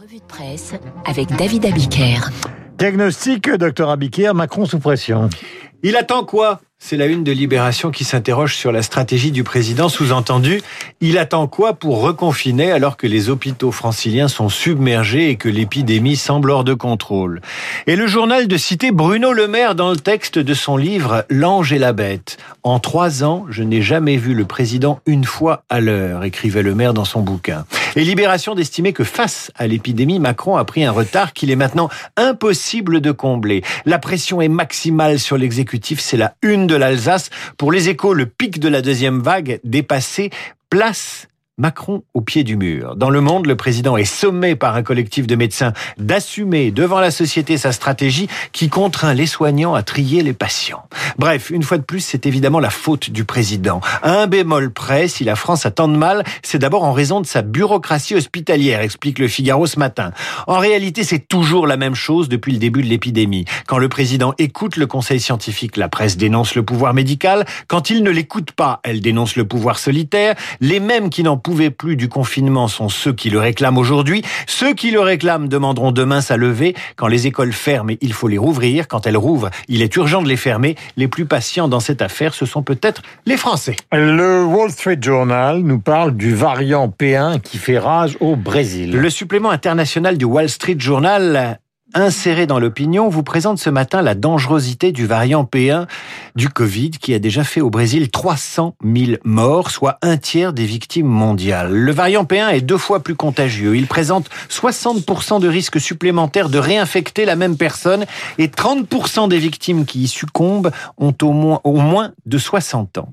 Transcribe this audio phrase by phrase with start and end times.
[0.00, 2.18] Revue de presse avec David Abiker.
[2.78, 5.28] Diagnostic, docteur Abiker, Macron sous pression.
[5.84, 6.60] Il attend quoi?
[6.78, 9.88] C'est la une de Libération qui s'interroge sur la stratégie du président.
[9.88, 10.60] Sous-entendu,
[11.00, 16.16] il attend quoi pour reconfiner alors que les hôpitaux franciliens sont submergés et que l'épidémie
[16.16, 17.40] semble hors de contrôle?
[17.86, 21.72] Et le journal de citer Bruno Le Maire dans le texte de son livre L'ange
[21.72, 22.36] et la bête.
[22.64, 26.74] En trois ans, je n'ai jamais vu le président une fois à l'heure, écrivait Le
[26.74, 27.64] Maire dans son bouquin.
[27.96, 31.88] Et Libération d'estimer que face à l'épidémie, Macron a pris un retard qu'il est maintenant
[32.16, 33.62] impossible de combler.
[33.86, 37.30] La pression est maximale sur l'exécutif, c'est la une de l'Alsace.
[37.56, 40.30] Pour les échos, le pic de la deuxième vague dépassé,
[40.70, 42.96] place Macron au pied du mur.
[42.96, 47.12] Dans le monde, le président est sommé par un collectif de médecins d'assumer devant la
[47.12, 50.82] société sa stratégie qui contraint les soignants à trier les patients.
[51.16, 53.80] Bref, une fois de plus, c'est évidemment la faute du président.
[54.02, 57.26] un bémol près, si la France a tant de mal, c'est d'abord en raison de
[57.26, 60.10] sa bureaucratie hospitalière, explique le Figaro ce matin.
[60.48, 63.44] En réalité, c'est toujours la même chose depuis le début de l'épidémie.
[63.68, 67.44] Quand le président écoute le conseil scientifique, la presse dénonce le pouvoir médical.
[67.68, 70.34] Quand il ne l'écoute pas, elle dénonce le pouvoir solitaire.
[70.60, 74.22] Les mêmes qui n'en pouvaient plus du confinement sont ceux qui le réclament aujourd'hui.
[74.46, 76.74] Ceux qui le réclament demanderont demain sa levée.
[76.96, 78.88] Quand les écoles ferment, il faut les rouvrir.
[78.88, 80.74] Quand elles rouvrent, il est urgent de les fermer.
[80.96, 83.76] Les plus patients dans cette affaire, ce sont peut-être les Français.
[83.92, 88.92] Le Wall Street Journal nous parle du variant P1 qui fait rage au Brésil.
[88.92, 91.58] Le supplément international du Wall Street Journal
[91.94, 95.86] inséré dans l'opinion, vous présente ce matin la dangerosité du variant P1
[96.34, 100.66] du Covid qui a déjà fait au Brésil 300 000 morts, soit un tiers des
[100.66, 101.72] victimes mondiales.
[101.72, 103.76] Le variant P1 est deux fois plus contagieux.
[103.76, 108.04] Il présente 60% de risque supplémentaire de réinfecter la même personne
[108.38, 113.08] et 30% des victimes qui y succombent ont au moins, au moins de 60 ans.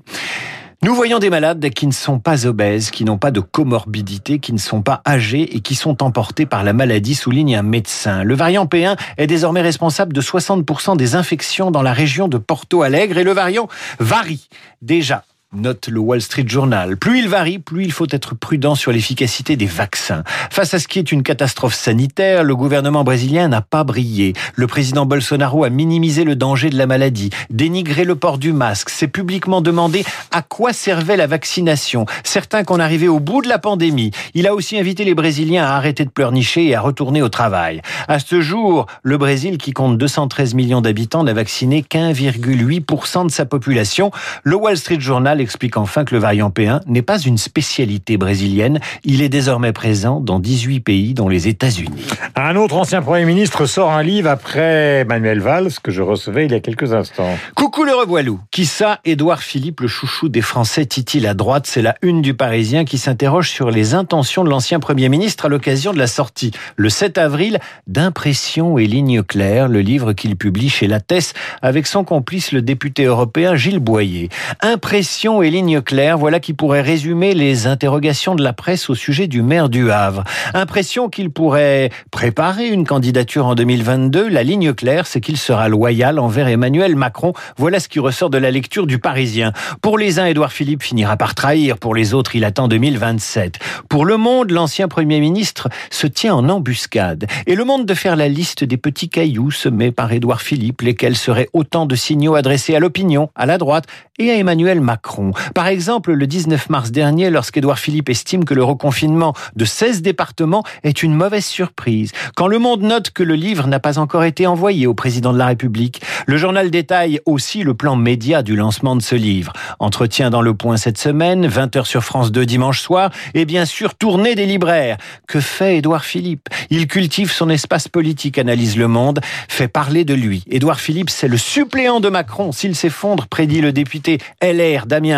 [0.84, 4.52] Nous voyons des malades qui ne sont pas obèses, qui n'ont pas de comorbidité, qui
[4.52, 8.24] ne sont pas âgés et qui sont emportés par la maladie, souligne un médecin.
[8.24, 12.82] Le variant P1 est désormais responsable de 60% des infections dans la région de Porto
[12.82, 13.68] Alegre et le variant
[14.00, 14.48] varie
[14.80, 15.22] déjà
[15.54, 16.96] note le Wall Street Journal.
[16.96, 20.24] Plus il varie, plus il faut être prudent sur l'efficacité des vaccins.
[20.50, 24.32] Face à ce qui est une catastrophe sanitaire, le gouvernement brésilien n'a pas brillé.
[24.54, 28.88] Le président Bolsonaro a minimisé le danger de la maladie, dénigré le port du masque,
[28.88, 33.58] s'est publiquement demandé à quoi servait la vaccination, certains qu'on arrivait au bout de la
[33.58, 34.10] pandémie.
[34.32, 37.82] Il a aussi invité les Brésiliens à arrêter de pleurnicher et à retourner au travail.
[38.08, 43.44] À ce jour, le Brésil, qui compte 213 millions d'habitants, n'a vacciné qu'1,8% de sa
[43.44, 44.10] population.
[44.44, 48.80] Le Wall Street Journal explique enfin que le variant P1 n'est pas une spécialité brésilienne.
[49.04, 52.06] Il est désormais présent dans 18 pays, dont les États-Unis.
[52.36, 56.52] Un autre ancien Premier ministre sort un livre après Manuel Valls, que je recevais il
[56.52, 57.36] y a quelques instants.
[57.54, 58.40] Coucou le revoilou.
[58.50, 61.66] Qui ça Édouard Philippe, le chouchou des Français, titille à droite?
[61.66, 65.48] C'est la une du Parisien qui s'interroge sur les intentions de l'ancien Premier ministre à
[65.48, 70.68] l'occasion de la sortie, le 7 avril, d'Impression et lignes claires, le livre qu'il publie
[70.68, 74.28] chez Lattès avec son complice, le député européen Gilles Boyer.
[74.60, 79.28] Impression et lignes claires, voilà qui pourrait résumer les interrogations de la presse au sujet
[79.28, 80.24] du maire du Havre.
[80.52, 84.28] Impression qu'il pourrait préparer une candidature en 2022.
[84.28, 87.32] La ligne claire, c'est qu'il sera loyal envers Emmanuel Macron.
[87.56, 89.52] Voilà ce qui ressort de la lecture du Parisien.
[89.80, 91.78] Pour les uns, Édouard Philippe finira par trahir.
[91.78, 93.60] Pour les autres, il attend 2027.
[93.88, 97.26] Pour le monde, l'ancien Premier ministre se tient en embuscade.
[97.46, 101.16] Et le monde de faire la liste des petits cailloux semés par Édouard Philippe, lesquels
[101.16, 103.86] seraient autant de signaux adressés à l'opinion, à la droite
[104.18, 105.21] et à Emmanuel Macron.
[105.54, 110.64] Par exemple, le 19 mars dernier, lorsqu'Édouard Philippe estime que le reconfinement de 16 départements
[110.82, 114.46] est une mauvaise surprise, quand Le Monde note que le livre n'a pas encore été
[114.46, 118.96] envoyé au président de la République, le journal détaille aussi le plan média du lancement
[118.96, 119.52] de ce livre.
[119.78, 123.94] Entretien dans le point cette semaine, 20h sur France 2 dimanche soir, et bien sûr
[123.94, 124.96] tournée des libraires.
[125.26, 126.48] Que fait Édouard Philippe?
[126.70, 130.44] Il cultive son espace politique, analyse Le Monde, fait parler de lui.
[130.50, 132.52] Édouard Philippe, c'est le suppléant de Macron.
[132.52, 135.11] S'il s'effondre, prédit le député LR Damien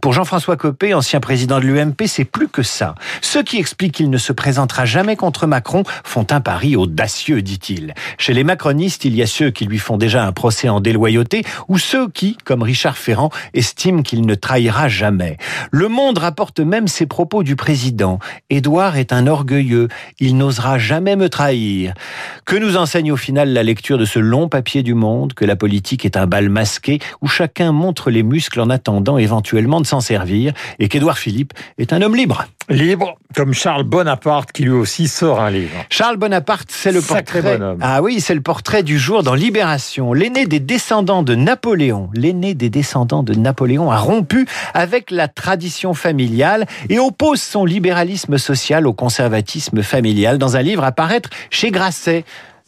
[0.00, 2.94] Pour Jean-François Copé, ancien président de l'UMP, c'est plus que ça.
[3.20, 7.94] Ceux qui expliquent qu'il ne se présentera jamais contre Macron font un pari audacieux, dit-il.
[8.18, 11.44] Chez les macronistes, il y a ceux qui lui font déjà un procès en déloyauté
[11.68, 15.36] ou ceux qui, comme Richard Ferrand, estiment qu'il ne trahira jamais.
[15.70, 18.18] Le Monde rapporte même ces propos du président.
[18.50, 19.88] Édouard est un orgueilleux.
[20.18, 21.94] Il n'osera jamais me trahir.
[22.44, 25.56] Que nous enseigne au final la lecture de ce long papier du Monde que la
[25.56, 30.00] politique est un bal masqué où chacun montre les muscles en attendant éventuellement de s'en
[30.00, 32.46] servir et qu'Édouard Philippe est un homme libre.
[32.68, 35.84] Libre, comme Charles Bonaparte qui lui aussi sort un livre.
[35.90, 37.58] Charles Bonaparte, c'est le Sacré portrait.
[37.58, 37.78] bonhomme.
[37.82, 40.12] Ah oui, c'est le portrait du jour dans Libération.
[40.12, 45.92] L'aîné des descendants de Napoléon, l'aîné des descendants de Napoléon a rompu avec la tradition
[45.92, 51.70] familiale et oppose son libéralisme social au conservatisme familial dans un livre à paraître chez
[51.70, 52.24] Grasset.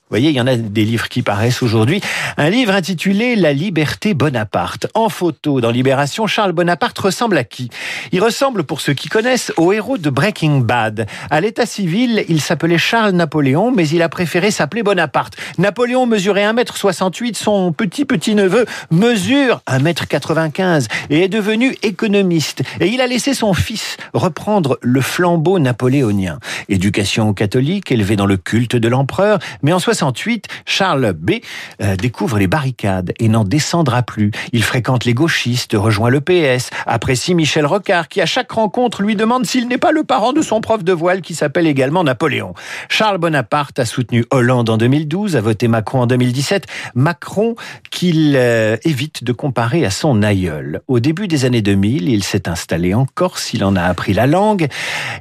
[0.09, 2.01] Vous voyez, il y en a des livres qui paraissent aujourd'hui.
[2.37, 4.87] Un livre intitulé La liberté Bonaparte.
[4.95, 7.71] En photo, dans Libération, Charles Bonaparte ressemble à qui?
[8.13, 11.09] Il ressemble, pour ceux qui connaissent, au héros de Breaking Bad.
[11.29, 15.35] À l'état civil, il s'appelait Charles Napoléon, mais il a préféré s'appeler Bonaparte.
[15.59, 22.63] Napoléon mesurait 1m68, son petit-petit-neveu mesure 1m95 et est devenu économiste.
[22.79, 26.39] Et il a laissé son fils reprendre le flambeau napoléonien.
[26.69, 31.33] Éducation catholique, élevé dans le culte de l'empereur, mais en 68, Charles B
[31.81, 34.31] euh, découvre les barricades et n'en descendra plus.
[34.53, 39.17] Il fréquente les gauchistes, rejoint le PS, apprécie Michel Rocard qui à chaque rencontre lui
[39.17, 42.53] demande s'il n'est pas le parent de son prof de voile qui s'appelle également Napoléon.
[42.91, 47.55] Charles Bonaparte a soutenu Hollande en 2012, a voté Macron en 2017, Macron
[47.91, 50.83] qu'il euh, évite de comparer à son aïeul.
[50.89, 54.27] Au début des années 2000, il s'est installé en Corse, il en a appris la
[54.27, 54.69] langue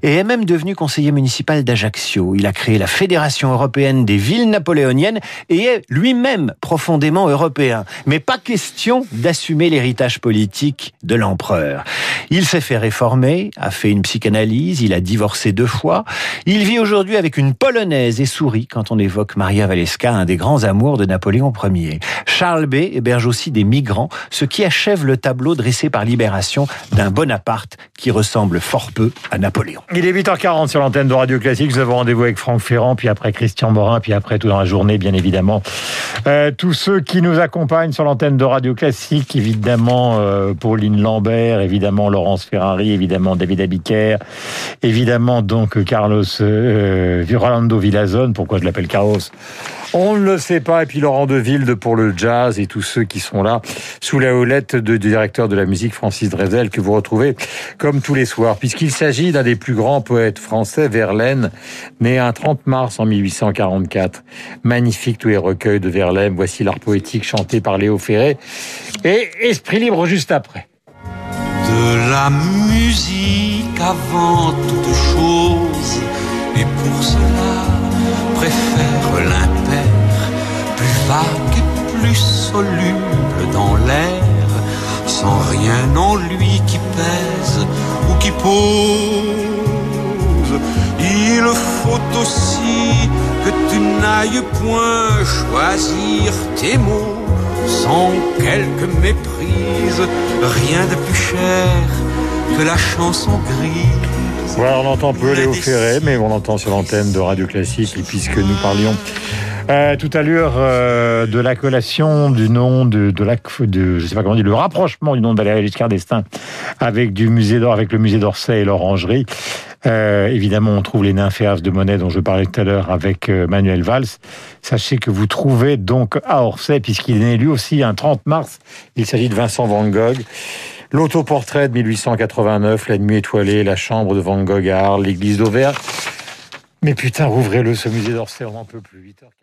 [0.03, 2.35] et est même devenu conseiller municipal d'Ajaccio.
[2.35, 5.19] Il a créé la Fédération européenne des villes napoléoniennes
[5.49, 7.85] et est lui-même profondément européen.
[8.07, 11.83] Mais pas question d'assumer l'héritage politique de l'empereur.
[12.31, 16.03] Il s'est fait réformer, a fait une psychanalyse, il a divorcé deux fois.
[16.47, 20.35] Il vit aujourd'hui avec une polonaise et sourit quand on évoque Maria Waleska, un des
[20.35, 21.99] grands amours de Napoléon Ier.
[22.25, 27.11] Charles B héberge aussi des migrants, ce qui achève le tableau dressé par Libération d'un
[27.11, 29.81] Bonaparte qui ressemble fort peu à Napoléon.
[29.93, 31.71] Il est 8h40 sur l'antenne de Radio Classique.
[31.71, 34.97] Nous avons rendez-vous avec Franck Ferrand, puis après Christian Morin, puis après tout dans journée,
[34.97, 35.61] bien évidemment.
[36.27, 41.59] Euh, tous ceux qui nous accompagnent sur l'antenne de Radio Classique, évidemment euh, Pauline Lambert,
[41.59, 44.17] évidemment Laurence Ferrari, évidemment David Abiker,
[44.81, 48.33] évidemment donc Carlos euh, Rolando Villazone.
[48.33, 49.19] Pourquoi je l'appelle Carlos?
[49.93, 50.83] On ne le sait pas.
[50.83, 53.61] Et puis Laurent Deville de Pour le Jazz et tous ceux qui sont là
[54.01, 57.35] sous la houlette du directeur de la musique Francis Drezel que vous retrouvez
[57.77, 58.57] comme tous les soirs.
[58.57, 61.51] Puisqu'il s'agit d'un des plus grands poètes français, Verlaine,
[62.01, 64.23] né un 30 mars en 1844.
[64.63, 66.33] Magnifique tous les recueils de Verlaine.
[66.35, 68.37] Voici l'art poétique chanté par Léo Ferré.
[69.03, 70.67] Et Esprit libre juste après.
[71.67, 75.99] De la musique avant toute chose.
[76.57, 77.65] Et pour cela,
[78.35, 79.91] préfère l'impair,
[80.77, 84.23] plus vague et plus soluble dans l'air,
[85.05, 87.65] sans rien en lui qui pèse
[88.09, 89.65] ou qui pose.
[90.99, 93.04] Il faut aussi
[93.45, 97.15] que tu n'ailles point choisir tes mots
[97.67, 100.01] sans quelque méprise,
[100.41, 101.67] rien de plus cher
[102.57, 104.57] que la chanson grise.
[104.57, 108.03] Voilà, on entend peu Léo Ferré, mais on l'entend sur l'antenne de Radio Classique, et
[108.03, 108.95] puisque nous parlions
[109.69, 114.05] euh, tout à l'heure euh, de la collation du nom de, de la, de, je
[114.05, 116.23] sais pas comment dire, le rapprochement du nom de Valéry Giscard d'Estaing
[116.79, 119.25] avec du musée d'or, avec le musée d'Orsay et l'Orangerie.
[119.85, 123.29] Euh, évidemment, on trouve les nymphéas de Monet dont je parlais tout à l'heure avec
[123.29, 124.05] euh, Manuel Valls.
[124.61, 128.59] Sachez que vous trouvez donc à Orsay, puisqu'il est né lui aussi un 30 mars.
[128.95, 130.17] Il s'agit de Vincent Van Gogh.
[130.91, 135.75] L'autoportrait de 1889, la nuit étoilée, la chambre de Van Gogh à Arles, l'église d'Auvergne.
[136.83, 138.99] Mais putain, rouvrez-le, ce musée d'Orsay, on n'en peut plus.
[138.99, 139.35] 8h40.